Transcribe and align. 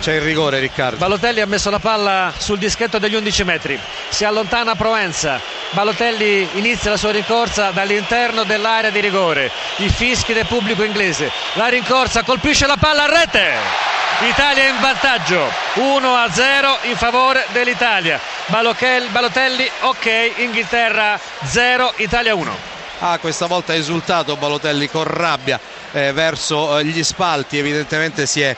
C'è 0.00 0.14
il 0.14 0.20
rigore 0.20 0.60
Riccardo. 0.60 0.96
Balotelli 0.96 1.40
ha 1.40 1.46
messo 1.46 1.70
la 1.70 1.80
palla 1.80 2.32
sul 2.36 2.58
dischetto 2.58 2.98
degli 2.98 3.16
11 3.16 3.44
metri. 3.44 3.78
Si 4.08 4.24
allontana 4.24 4.76
Provenza. 4.76 5.40
Balotelli 5.70 6.48
inizia 6.54 6.90
la 6.90 6.96
sua 6.96 7.10
rincorsa 7.10 7.70
dall'interno 7.72 8.44
dell'area 8.44 8.90
di 8.90 9.00
rigore. 9.00 9.50
I 9.78 9.88
fischi 9.90 10.32
del 10.32 10.46
pubblico 10.46 10.84
inglese. 10.84 11.30
La 11.54 11.66
rincorsa 11.66 12.22
colpisce 12.22 12.66
la 12.66 12.76
palla 12.76 13.04
a 13.04 13.20
rete. 13.20 13.96
Italia 14.20 14.68
in 14.68 14.80
vantaggio 14.80 15.48
1 15.74 16.14
a 16.14 16.30
0 16.30 16.78
in 16.82 16.96
favore 16.96 17.44
dell'Italia. 17.52 18.20
Balotelli 18.46 19.70
ok, 19.80 20.32
Inghilterra 20.36 21.18
0, 21.44 21.94
Italia 21.96 22.34
1. 22.34 22.56
Ah, 23.00 23.18
questa 23.18 23.46
volta 23.46 23.72
ha 23.72 23.76
esultato 23.76 24.36
Balotelli 24.36 24.88
con 24.88 25.04
rabbia 25.04 25.60
eh, 25.92 26.12
verso 26.12 26.78
eh, 26.78 26.84
gli 26.84 27.04
spalti, 27.04 27.58
evidentemente 27.58 28.26
si 28.26 28.40
è 28.40 28.56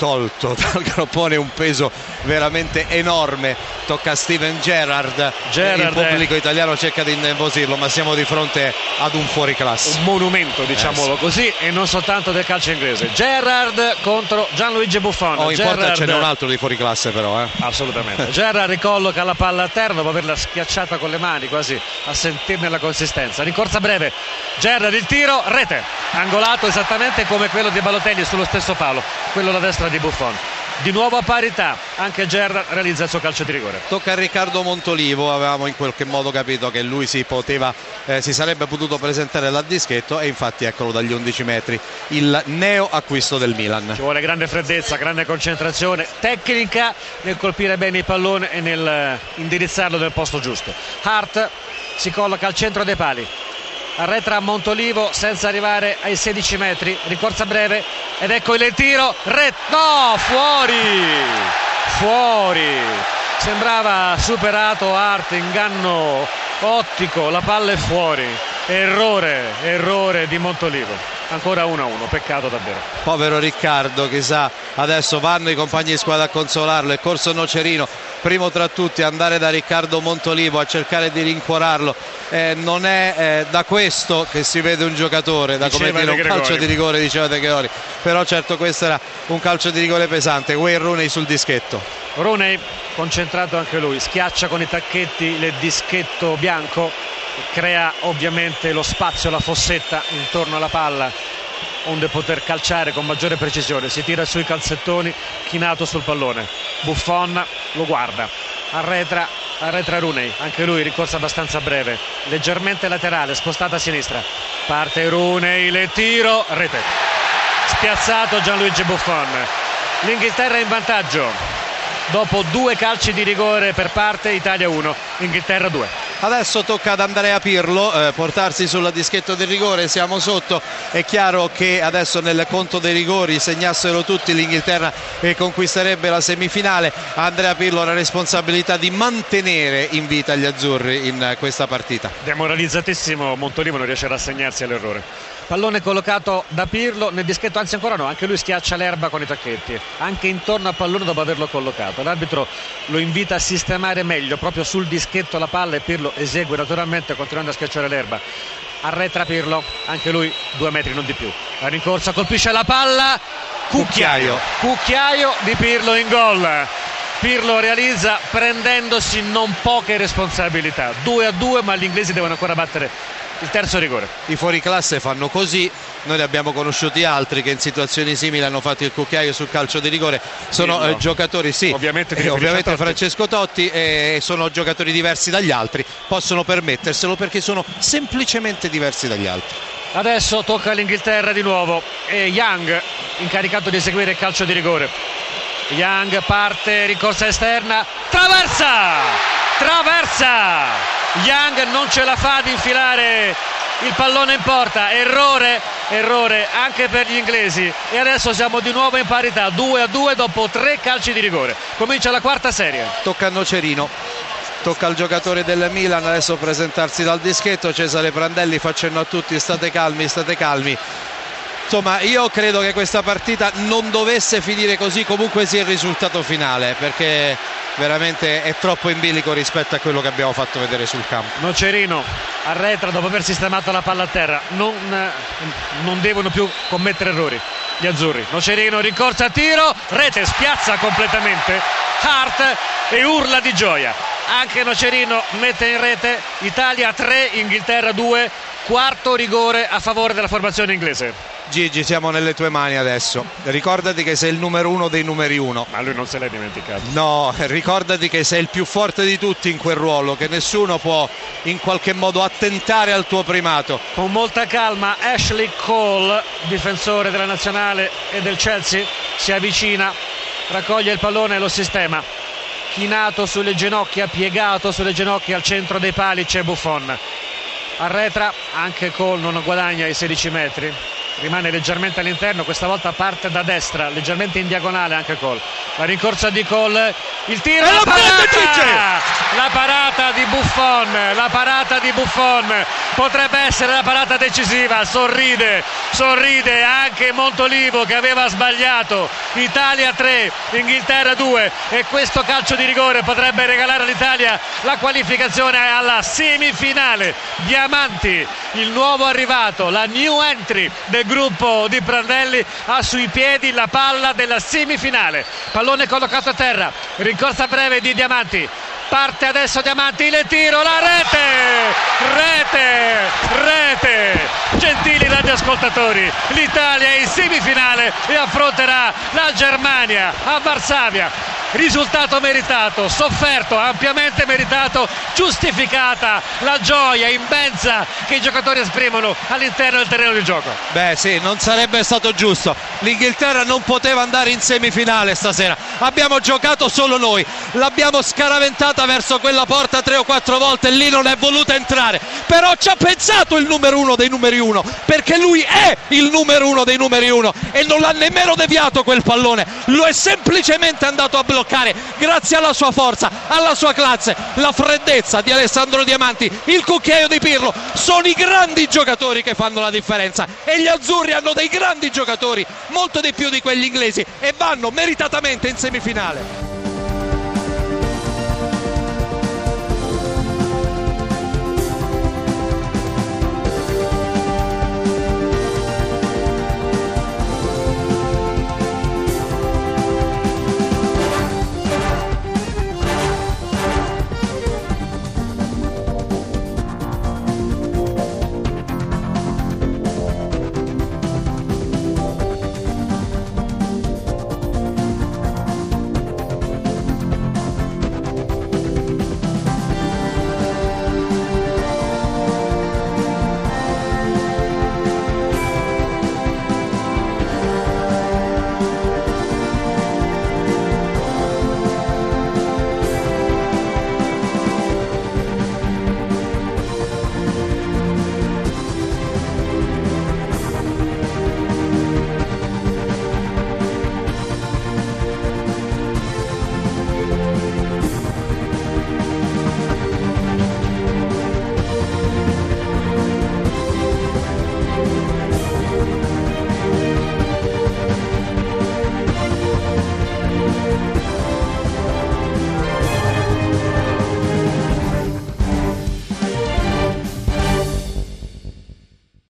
tolto 0.00 0.56
dal 0.72 0.82
groppone 0.82 1.36
un 1.36 1.50
peso 1.52 1.92
veramente 2.22 2.86
enorme. 2.88 3.54
Tocca 3.86 4.12
a 4.12 4.14
Steven 4.14 4.58
Gerrard, 4.60 5.32
Gerrard 5.50 5.94
il 5.96 6.02
pubblico 6.06 6.34
italiano 6.34 6.74
cerca 6.76 7.02
di 7.02 7.12
innervosirlo 7.12 7.76
ma 7.76 7.88
siamo 7.88 8.14
di 8.14 8.24
fronte 8.24 8.72
ad 8.98 9.14
un 9.14 9.26
fuoriclasse. 9.26 9.98
Un 9.98 10.04
monumento 10.04 10.62
diciamolo 10.64 11.12
Eh, 11.14 11.16
sì. 11.16 11.20
così 11.22 11.52
e 11.58 11.70
non 11.70 11.86
soltanto 11.86 12.32
del 12.32 12.44
calcio 12.46 12.70
inglese. 12.70 13.10
Gerrard 13.12 13.96
contro 14.00 14.48
Gianluigi 14.54 15.00
Buffon. 15.00 15.38
Oh, 15.38 15.50
in 15.50 15.56
porta 15.56 15.74
Gerrard- 15.74 15.94
ce 15.96 16.04
n'è 16.06 16.14
un 16.14 16.22
altro 16.22 16.48
di 16.48 16.56
fuoriclasse 16.56 17.10
però 17.10 17.42
eh. 17.42 17.48
assolutamente. 17.60 18.30
Gerrard 18.32 18.70
ricolloca 18.70 19.22
la 19.24 19.34
palla 19.34 19.64
a 19.64 19.68
terra 19.68 19.92
dopo 19.92 20.08
averla 20.08 20.34
schiacciata 20.36 20.96
con 20.96 21.10
le 21.10 21.18
mani 21.18 21.48
quasi 21.48 21.78
a 22.06 22.14
sentirne 22.14 22.68
la 22.70 22.78
consistenza. 22.78 23.42
Rincorsa 23.42 23.80
breve. 23.80 24.12
Gerrard 24.60 24.94
il 24.94 25.04
tiro 25.04 25.42
rete 25.46 25.82
angolato 26.12 26.66
esattamente 26.66 27.26
come 27.26 27.48
quello 27.48 27.70
di 27.70 27.80
Balotelli 27.80 28.24
sullo 28.24 28.44
stesso 28.44 28.74
palo 28.74 29.02
quello 29.32 29.50
alla 29.50 29.58
destra 29.58 29.88
di 29.88 29.98
Buffon 29.98 30.34
di 30.82 30.92
nuovo 30.92 31.18
a 31.18 31.22
parità 31.22 31.76
anche 31.96 32.26
Gerrard 32.26 32.66
realizza 32.70 33.04
il 33.04 33.10
suo 33.10 33.20
calcio 33.20 33.44
di 33.44 33.52
rigore 33.52 33.80
Tocca 33.88 34.12
a 34.12 34.14
Riccardo 34.14 34.62
Montolivo, 34.62 35.32
avevamo 35.32 35.66
in 35.66 35.76
qualche 35.76 36.04
modo 36.04 36.30
capito 36.30 36.70
che 36.70 36.80
lui 36.82 37.06
si 37.06 37.22
poteva, 37.24 37.74
eh, 38.06 38.22
si 38.22 38.32
sarebbe 38.32 38.66
potuto 38.66 38.98
presentare 38.98 39.50
dal 39.50 39.64
dischetto 39.64 40.18
e 40.20 40.26
infatti 40.28 40.64
eccolo 40.64 40.90
dagli 40.90 41.12
11 41.12 41.44
metri, 41.44 41.78
il 42.08 42.42
neo 42.46 42.88
acquisto 42.90 43.36
del 43.36 43.54
Milan. 43.54 43.92
Ci 43.94 44.00
vuole 44.00 44.20
grande 44.20 44.46
freddezza, 44.46 44.96
grande 44.96 45.26
concentrazione, 45.26 46.06
tecnica 46.20 46.94
nel 47.22 47.36
colpire 47.36 47.76
bene 47.76 47.98
il 47.98 48.04
pallone 48.04 48.50
e 48.50 48.60
nel 48.60 48.86
eh, 48.86 49.18
indirizzarlo 49.34 49.98
nel 49.98 50.12
posto 50.12 50.40
giusto. 50.40 50.72
Hart 51.02 51.50
si 51.96 52.10
colloca 52.10 52.46
al 52.46 52.54
centro 52.54 52.84
dei 52.84 52.96
pali, 52.96 53.26
arretra 54.00 54.36
a 54.36 54.40
Montolivo 54.40 55.10
senza 55.12 55.48
arrivare 55.48 55.98
ai 56.00 56.16
16 56.16 56.56
metri, 56.56 56.98
ricorsa 57.04 57.44
breve 57.44 57.84
ed 58.18 58.30
ecco 58.30 58.54
il 58.54 58.72
tiro, 58.74 59.14
ret, 59.24 59.54
no, 59.68 60.14
fuori, 60.16 61.22
fuori. 61.98 62.78
Sembrava 63.38 64.16
superato 64.18 64.94
Hart, 64.94 65.32
inganno 65.32 66.26
ottico, 66.60 67.28
la 67.28 67.40
palla 67.40 67.72
è 67.72 67.76
fuori, 67.76 68.26
errore, 68.66 69.42
errore 69.62 70.26
di 70.26 70.38
Montolivo. 70.38 71.18
Ancora 71.28 71.64
1-1, 71.64 72.08
peccato 72.08 72.48
davvero. 72.48 72.78
Povero 73.04 73.38
Riccardo, 73.38 74.08
chissà, 74.08 74.50
adesso 74.74 75.20
vanno 75.20 75.48
i 75.48 75.54
compagni 75.54 75.92
di 75.92 75.96
squadra 75.96 76.24
a 76.24 76.28
consolarlo, 76.28 76.92
è 76.92 76.98
corso 76.98 77.32
Nocerino, 77.32 77.86
primo 78.20 78.50
tra 78.50 78.66
tutti 78.66 79.02
andare 79.02 79.38
da 79.38 79.48
Riccardo 79.48 80.00
Montolivo 80.00 80.58
a 80.58 80.66
cercare 80.66 81.12
di 81.12 81.22
rincuorarlo. 81.22 81.94
Eh, 82.30 82.54
non 82.56 82.84
è 82.84 83.14
eh, 83.16 83.46
da 83.48 83.62
questo 83.62 84.26
che 84.28 84.42
si 84.42 84.60
vede 84.60 84.84
un 84.84 84.94
giocatore, 84.96 85.56
da 85.56 85.70
come 85.70 85.92
Diceva 85.92 86.12
dire 86.12 86.22
un 86.22 86.28
calcio 86.28 86.56
di 86.56 86.66
rigore, 86.66 86.98
diceva 86.98 87.28
De 87.28 87.38
Gregori. 87.38 87.70
Però 88.02 88.24
certo 88.24 88.56
questo 88.56 88.86
era 88.86 88.98
un 89.26 89.38
calcio 89.38 89.70
di 89.70 89.78
rigore 89.78 90.08
pesante, 90.08 90.54
Wayne 90.54 90.78
Rooney 90.78 91.08
sul 91.08 91.26
dischetto. 91.26 91.80
Rooney 92.14 92.58
concentrato 92.96 93.56
anche 93.56 93.78
lui, 93.78 94.00
schiaccia 94.00 94.48
con 94.48 94.60
i 94.60 94.68
tacchetti 94.68 95.24
il 95.24 95.54
dischetto 95.60 96.36
bianco, 96.38 96.90
crea 97.52 97.92
ovviamente 98.00 98.72
lo 98.72 98.82
spazio, 98.82 99.30
la 99.30 99.40
fossetta 99.40 100.02
intorno 100.10 100.56
alla 100.56 100.68
palla 100.68 101.12
onde 101.84 102.08
poter 102.08 102.42
calciare 102.42 102.92
con 102.92 103.06
maggiore 103.06 103.36
precisione. 103.36 103.88
Si 103.88 104.02
tira 104.04 104.24
sui 104.24 104.44
calzettoni, 104.44 105.12
chinato 105.44 105.84
sul 105.84 106.02
pallone. 106.02 106.46
Buffon 106.82 107.44
lo 107.72 107.84
guarda, 107.84 108.28
arretra, 108.72 109.26
arretra 109.58 109.98
Rooney, 109.98 110.32
anche 110.38 110.64
lui 110.64 110.82
ricorsa 110.82 111.16
abbastanza 111.16 111.60
breve, 111.60 111.98
leggermente 112.24 112.88
laterale, 112.88 113.34
spostata 113.34 113.76
a 113.76 113.78
sinistra. 113.78 114.22
Parte 114.66 115.08
Rooney, 115.08 115.70
le 115.70 115.90
tiro, 115.92 116.44
rete. 116.48 116.78
Spiazzato 117.66 118.40
Gianluigi 118.40 118.84
Buffon. 118.84 119.28
L'Inghilterra 120.00 120.58
in 120.58 120.68
vantaggio. 120.68 121.58
Dopo 122.06 122.42
due 122.50 122.74
calci 122.74 123.12
di 123.12 123.22
rigore 123.22 123.72
per 123.72 123.90
parte, 123.90 124.30
Italia 124.30 124.68
1, 124.68 124.94
Inghilterra 125.18 125.68
2. 125.68 125.99
Adesso 126.22 126.64
tocca 126.64 126.92
ad 126.92 127.00
Andrea 127.00 127.40
Pirlo 127.40 127.90
eh, 127.94 128.12
portarsi 128.12 128.68
sul 128.68 128.90
dischetto 128.92 129.34
del 129.34 129.46
rigore, 129.46 129.88
siamo 129.88 130.18
sotto, 130.18 130.60
è 130.90 131.02
chiaro 131.02 131.48
che 131.50 131.80
adesso 131.80 132.20
nel 132.20 132.46
conto 132.46 132.78
dei 132.78 132.92
rigori 132.92 133.38
segnassero 133.38 134.04
tutti 134.04 134.34
l'Inghilterra 134.34 134.92
e 135.18 135.34
conquisterebbe 135.34 136.10
la 136.10 136.20
semifinale, 136.20 136.92
Andrea 137.14 137.54
Pirlo 137.54 137.80
ha 137.80 137.86
la 137.86 137.94
responsabilità 137.94 138.76
di 138.76 138.90
mantenere 138.90 139.88
in 139.92 140.06
vita 140.06 140.34
gli 140.34 140.44
azzurri 140.44 141.08
in 141.08 141.22
eh, 141.22 141.38
questa 141.38 141.66
partita. 141.66 142.10
Demoralizzatissimo 142.22 143.34
Montolivo 143.36 143.78
non 143.78 143.86
riesce 143.86 144.04
a 144.04 144.10
rassegnarsi 144.10 144.64
all'errore. 144.64 145.02
Pallone 145.50 145.82
collocato 145.82 146.44
da 146.46 146.66
Pirlo 146.66 147.10
nel 147.10 147.24
dischetto, 147.24 147.58
anzi 147.58 147.74
ancora 147.74 147.96
no, 147.96 148.04
anche 148.04 148.26
lui 148.26 148.36
schiaccia 148.36 148.76
l'erba 148.76 149.08
con 149.08 149.20
i 149.20 149.26
tacchetti, 149.26 149.80
anche 149.98 150.28
intorno 150.28 150.68
al 150.68 150.76
pallone 150.76 151.04
dopo 151.04 151.20
averlo 151.20 151.48
collocato. 151.48 152.04
L'arbitro 152.04 152.46
lo 152.86 152.98
invita 152.98 153.34
a 153.34 153.40
sistemare 153.40 154.04
meglio 154.04 154.36
proprio 154.36 154.62
sul 154.62 154.86
dischetto 154.86 155.38
la 155.38 155.48
palla 155.48 155.74
e 155.74 155.80
Pirlo 155.80 156.09
esegue 156.16 156.56
naturalmente 156.56 157.14
continuando 157.14 157.50
a 157.50 157.54
schiacciare 157.54 157.88
l'erba. 157.88 158.20
Arretra 158.82 159.24
Pirlo, 159.24 159.62
anche 159.86 160.10
lui 160.10 160.32
due 160.56 160.70
metri 160.70 160.94
non 160.94 161.04
di 161.04 161.12
più. 161.12 161.30
La 161.60 161.68
rincorsa 161.68 162.12
colpisce 162.12 162.50
la 162.50 162.64
palla, 162.64 163.20
cucchiaio, 163.68 164.38
cucchiaio 164.60 165.32
di 165.40 165.54
Pirlo 165.56 165.94
in 165.94 166.08
gol. 166.08 166.66
Pirlo 167.20 167.60
realizza 167.60 168.18
prendendosi 168.30 169.20
non 169.20 169.54
poche 169.60 169.98
responsabilità. 169.98 170.94
2 171.02 171.26
a 171.26 171.30
2, 171.32 171.62
ma 171.62 171.76
gli 171.76 171.84
inglesi 171.84 172.14
devono 172.14 172.32
ancora 172.32 172.54
battere 172.54 173.18
il 173.40 173.50
terzo 173.50 173.78
rigore. 173.78 174.08
I 174.26 174.36
fuoriclasse 174.36 175.00
fanno 175.00 175.28
così, 175.28 175.70
noi 176.04 176.18
ne 176.18 176.22
abbiamo 176.22 176.52
conosciuti 176.52 177.04
altri 177.04 177.42
che 177.42 177.50
in 177.50 177.58
situazioni 177.58 178.14
simili 178.14 178.44
hanno 178.44 178.60
fatto 178.60 178.84
il 178.84 178.92
cucchiaio 178.92 179.32
sul 179.32 179.50
calcio 179.50 179.80
di 179.80 179.88
rigore, 179.88 180.20
sono 180.48 180.82
eh, 180.84 180.96
giocatori, 180.96 181.52
sì, 181.52 181.70
Ovviamente 181.70 182.14
eh, 182.16 182.28
ovviamente 182.28 182.70
Totti. 182.70 182.82
Francesco 182.82 183.28
Totti 183.28 183.68
e 183.68 184.18
sono 184.20 184.50
giocatori 184.50 184.92
diversi 184.92 185.30
dagli 185.30 185.50
altri, 185.50 185.84
possono 186.06 186.44
permetterselo 186.44 187.16
perché 187.16 187.40
sono 187.40 187.64
semplicemente 187.78 188.68
diversi 188.68 189.08
dagli 189.08 189.26
altri. 189.26 189.56
Adesso 189.92 190.44
tocca 190.44 190.70
all'Inghilterra 190.70 191.32
di 191.32 191.42
nuovo 191.42 191.82
e 192.06 192.26
Young 192.26 192.80
incaricato 193.18 193.70
di 193.70 193.76
eseguire 193.76 194.12
il 194.12 194.16
calcio 194.16 194.44
di 194.44 194.52
rigore. 194.52 194.88
Young 195.70 196.22
parte, 196.24 196.86
ricorsa 196.86 197.26
esterna, 197.26 197.84
traversa! 198.08 198.98
Traversa! 199.58 200.99
Young 201.24 201.64
non 201.72 201.90
ce 201.90 202.04
la 202.04 202.14
fa 202.14 202.36
ad 202.36 202.46
infilare 202.46 203.34
il 203.80 203.92
pallone 203.96 204.34
in 204.34 204.42
porta, 204.42 204.92
errore, 204.92 205.60
errore 205.88 206.46
anche 206.52 206.88
per 206.88 207.08
gli 207.08 207.16
inglesi 207.16 207.72
e 207.90 207.98
adesso 207.98 208.32
siamo 208.32 208.60
di 208.60 208.70
nuovo 208.70 208.96
in 208.96 209.06
parità, 209.06 209.50
2 209.50 209.82
a 209.82 209.86
2 209.88 210.14
dopo 210.14 210.48
tre 210.48 210.78
calci 210.80 211.12
di 211.12 211.18
rigore. 211.18 211.56
Comincia 211.76 212.12
la 212.12 212.20
quarta 212.20 212.52
serie. 212.52 212.86
Tocca 213.02 213.26
a 213.26 213.30
Nocerino, 213.30 213.88
tocca 214.62 214.86
al 214.86 214.94
giocatore 214.94 215.42
del 215.42 215.68
Milan 215.72 216.06
adesso 216.06 216.36
presentarsi 216.36 217.02
dal 217.02 217.18
dischetto, 217.18 217.72
Cesare 217.72 218.12
Prandelli 218.12 218.58
fa 218.60 218.72
cenno 218.72 219.00
a 219.00 219.04
tutti, 219.04 219.38
state 219.40 219.72
calmi, 219.72 220.06
state 220.06 220.36
calmi. 220.36 220.76
Insomma, 221.64 222.00
io 222.00 222.28
credo 222.28 222.60
che 222.60 222.72
questa 222.72 223.02
partita 223.02 223.50
non 223.54 223.90
dovesse 223.90 224.40
finire 224.40 224.76
così, 224.76 225.04
comunque 225.04 225.46
sia 225.46 225.60
il 225.60 225.66
risultato 225.66 226.22
finale, 226.22 226.74
perché 226.78 227.36
veramente 227.76 228.42
è 228.42 228.54
troppo 228.58 228.88
in 228.88 229.00
bilico 229.00 229.32
rispetto 229.32 229.74
a 229.74 229.78
quello 229.78 230.00
che 230.00 230.08
abbiamo 230.08 230.32
fatto 230.32 230.58
vedere 230.58 230.86
sul 230.86 231.04
campo. 231.06 231.28
Nocerino 231.40 232.02
arretra 232.44 232.90
dopo 232.90 233.06
aver 233.06 233.22
sistemato 233.22 233.70
la 233.70 233.82
palla 233.82 234.04
a 234.04 234.08
terra. 234.08 234.40
Non, 234.48 234.74
non 235.82 236.00
devono 236.00 236.30
più 236.30 236.48
commettere 236.68 237.10
errori 237.10 237.40
gli 237.78 237.86
azzurri. 237.86 238.24
Nocerino 238.30 238.80
rincorsa 238.80 239.26
a 239.26 239.30
tiro, 239.30 239.74
rete 239.88 240.24
spiazza 240.26 240.76
completamente 240.76 241.60
Hart 242.02 242.56
e 242.90 243.04
urla 243.04 243.40
di 243.40 243.54
gioia. 243.54 243.94
Anche 244.38 244.62
Nocerino 244.62 245.22
mette 245.38 245.66
in 245.66 245.80
rete 245.80 246.20
Italia 246.38 246.92
3, 246.92 247.30
Inghilterra 247.34 247.92
2, 247.92 248.30
quarto 248.64 249.14
rigore 249.14 249.66
a 249.68 249.80
favore 249.80 250.14
della 250.14 250.28
formazione 250.28 250.72
inglese. 250.72 251.29
Gigi, 251.50 251.82
siamo 251.82 252.10
nelle 252.10 252.32
tue 252.32 252.48
mani 252.48 252.76
adesso. 252.76 253.24
Ricordati 253.42 254.04
che 254.04 254.14
sei 254.14 254.30
il 254.30 254.38
numero 254.38 254.70
uno 254.70 254.86
dei 254.88 255.02
numeri 255.02 255.36
uno. 255.36 255.66
Ma 255.70 255.80
lui 255.80 255.94
non 255.94 256.06
se 256.06 256.20
l'è 256.20 256.30
dimenticato. 256.30 256.82
No, 256.92 257.34
ricordati 257.36 258.08
che 258.08 258.22
sei 258.22 258.40
il 258.40 258.48
più 258.48 258.64
forte 258.64 259.04
di 259.04 259.18
tutti 259.18 259.50
in 259.50 259.58
quel 259.58 259.74
ruolo, 259.74 260.16
che 260.16 260.28
nessuno 260.28 260.78
può 260.78 261.08
in 261.42 261.58
qualche 261.58 261.92
modo 261.92 262.22
attentare 262.22 262.92
al 262.92 263.06
tuo 263.06 263.24
primato. 263.24 263.80
Con 263.94 264.12
molta 264.12 264.46
calma 264.46 264.96
Ashley 265.00 265.50
Cole, 265.56 266.22
difensore 266.44 267.10
della 267.10 267.26
nazionale 267.26 267.90
e 268.12 268.22
del 268.22 268.36
Chelsea, 268.36 268.84
si 269.16 269.32
avvicina 269.32 269.92
raccoglie 270.50 270.92
il 270.92 270.98
pallone 270.98 271.36
e 271.36 271.38
lo 271.38 271.48
sistema 271.48 272.02
chinato 272.70 273.26
sulle 273.26 273.54
ginocchia 273.54 274.06
piegato 274.06 274.72
sulle 274.72 274.92
ginocchia 274.92 275.36
al 275.36 275.42
centro 275.42 275.78
dei 275.78 275.92
pali 275.92 276.24
c'è 276.24 276.42
Buffon 276.42 276.96
arretra 277.78 278.32
anche 278.54 278.90
Cole 278.90 279.20
non 279.20 279.40
guadagna 279.44 279.86
i 279.86 279.94
16 279.94 280.30
metri 280.30 280.72
rimane 281.20 281.50
leggermente 281.50 282.00
all'interno, 282.00 282.44
questa 282.44 282.66
volta 282.66 282.92
parte 282.92 283.30
da 283.30 283.42
destra, 283.42 283.88
leggermente 283.88 284.38
in 284.38 284.46
diagonale 284.48 284.94
anche 284.94 285.16
Cole. 285.16 285.40
La 285.76 285.84
rincorsa 285.84 286.30
di 286.30 286.44
Cole, 286.44 286.94
il 287.26 287.40
tiro, 287.40 287.66
e 287.66 287.72
la, 287.72 287.80
parata! 287.84 288.99
Di 290.12 290.24
Buffon, 290.26 291.14
la 291.14 291.28
parata 291.30 291.78
di 291.78 291.92
Buffon 291.92 292.52
potrebbe 292.94 293.38
essere 293.40 293.72
la 293.72 293.82
parata 293.82 294.16
decisiva, 294.16 294.84
sorride, 294.84 295.62
sorride 295.90 296.62
anche 296.62 297.12
Montolivo 297.12 297.84
che 297.84 297.94
aveva 297.94 298.28
sbagliato, 298.28 299.08
Italia 299.34 299.92
3, 299.92 300.32
Inghilterra 300.52 301.14
2 301.14 301.52
e 301.70 301.84
questo 301.84 302.22
calcio 302.22 302.56
di 302.56 302.64
rigore 302.64 303.02
potrebbe 303.02 303.46
regalare 303.46 303.84
all'Italia 303.84 304.38
la 304.62 304.76
qualificazione 304.78 305.58
alla 305.58 306.02
semifinale. 306.02 307.14
Diamanti, 307.44 308.26
il 308.52 308.68
nuovo 308.68 309.04
arrivato, 309.04 309.70
la 309.70 309.84
new 309.84 310.20
entry 310.22 310.70
del 310.86 311.04
gruppo 311.04 311.66
di 311.68 311.80
Prandelli 311.82 312.44
ha 312.66 312.82
sui 312.82 313.08
piedi 313.08 313.52
la 313.52 313.68
palla 313.68 314.12
della 314.12 314.40
semifinale. 314.40 315.24
Pallone 315.52 315.86
collocato 315.86 316.30
a 316.30 316.34
terra, 316.34 316.72
rincorsa 316.96 317.46
breve 317.46 317.80
di 317.80 317.94
Diamanti. 317.94 318.48
Parte 318.90 319.26
adesso 319.26 319.60
Diamanti, 319.62 320.02
il 320.02 320.24
tiro, 320.26 320.64
la 320.64 320.80
rete! 320.80 321.72
Rete! 322.12 323.08
Rete! 323.40 324.28
Gentili 324.58 325.06
radioascoltatori, 325.06 326.10
l'Italia 326.30 326.88
è 326.88 326.98
in 326.98 327.06
semifinale 327.06 327.92
e 328.08 328.16
affronterà 328.16 328.92
la 329.12 329.32
Germania 329.32 330.12
a 330.24 330.40
Varsavia 330.40 331.39
risultato 331.52 332.20
meritato, 332.20 332.88
sofferto, 332.88 333.56
ampiamente 333.56 334.24
meritato, 334.26 334.88
giustificata 335.14 336.22
la 336.40 336.58
gioia 336.60 337.08
immensa 337.08 337.86
che 338.06 338.16
i 338.16 338.20
giocatori 338.20 338.60
esprimono 338.60 339.14
all'interno 339.28 339.78
del 339.78 339.88
terreno 339.88 340.12
di 340.12 340.24
gioco. 340.24 340.50
Beh 340.72 340.94
sì, 340.96 341.18
non 341.20 341.38
sarebbe 341.38 341.82
stato 341.82 342.12
giusto. 342.12 342.54
L'Inghilterra 342.80 343.44
non 343.44 343.62
poteva 343.62 344.02
andare 344.02 344.30
in 344.30 344.40
semifinale 344.40 345.14
stasera. 345.14 345.56
Abbiamo 345.78 346.20
giocato 346.20 346.68
solo 346.68 346.96
noi, 346.96 347.24
l'abbiamo 347.52 348.02
scaraventata 348.02 348.84
verso 348.86 349.18
quella 349.18 349.46
porta 349.46 349.82
tre 349.82 349.96
o 349.96 350.04
quattro 350.04 350.38
volte 350.38 350.68
e 350.68 350.72
lì 350.72 350.88
non 350.88 351.06
è 351.06 351.16
voluta 351.16 351.54
entrare. 351.54 352.00
Però 352.30 352.54
ci 352.54 352.68
ha 352.68 352.76
pensato 352.76 353.38
il 353.38 353.46
numero 353.48 353.80
uno 353.80 353.96
dei 353.96 354.08
numeri 354.08 354.38
uno, 354.38 354.62
perché 354.84 355.18
lui 355.18 355.40
è 355.40 355.76
il 355.88 356.10
numero 356.12 356.46
uno 356.46 356.62
dei 356.62 356.76
numeri 356.76 357.10
uno 357.10 357.34
e 357.50 357.64
non 357.64 357.80
l'ha 357.80 357.90
nemmeno 357.90 358.36
deviato 358.36 358.84
quel 358.84 359.02
pallone, 359.02 359.44
lo 359.64 359.82
è 359.82 359.92
semplicemente 359.92 360.86
andato 360.86 361.18
a 361.18 361.24
bloccare 361.24 361.74
grazie 361.98 362.36
alla 362.36 362.52
sua 362.52 362.70
forza, 362.70 363.10
alla 363.26 363.56
sua 363.56 363.72
classe, 363.72 364.14
la 364.34 364.52
freddezza 364.52 365.22
di 365.22 365.32
Alessandro 365.32 365.82
Diamanti, 365.82 366.30
il 366.44 366.64
cucchiaio 366.64 367.08
di 367.08 367.18
Pirlo. 367.18 367.52
Sono 367.74 368.06
i 368.06 368.14
grandi 368.14 368.68
giocatori 368.68 369.24
che 369.24 369.34
fanno 369.34 369.58
la 369.58 369.70
differenza 369.70 370.24
e 370.44 370.60
gli 370.60 370.68
azzurri 370.68 371.10
hanno 371.10 371.32
dei 371.32 371.48
grandi 371.48 371.90
giocatori, 371.90 372.46
molto 372.68 373.00
di 373.00 373.12
più 373.12 373.28
di 373.28 373.40
quegli 373.40 373.64
inglesi 373.64 374.06
e 374.20 374.32
vanno 374.36 374.70
meritatamente 374.70 375.48
in 375.48 375.56
semifinale. 375.56 376.49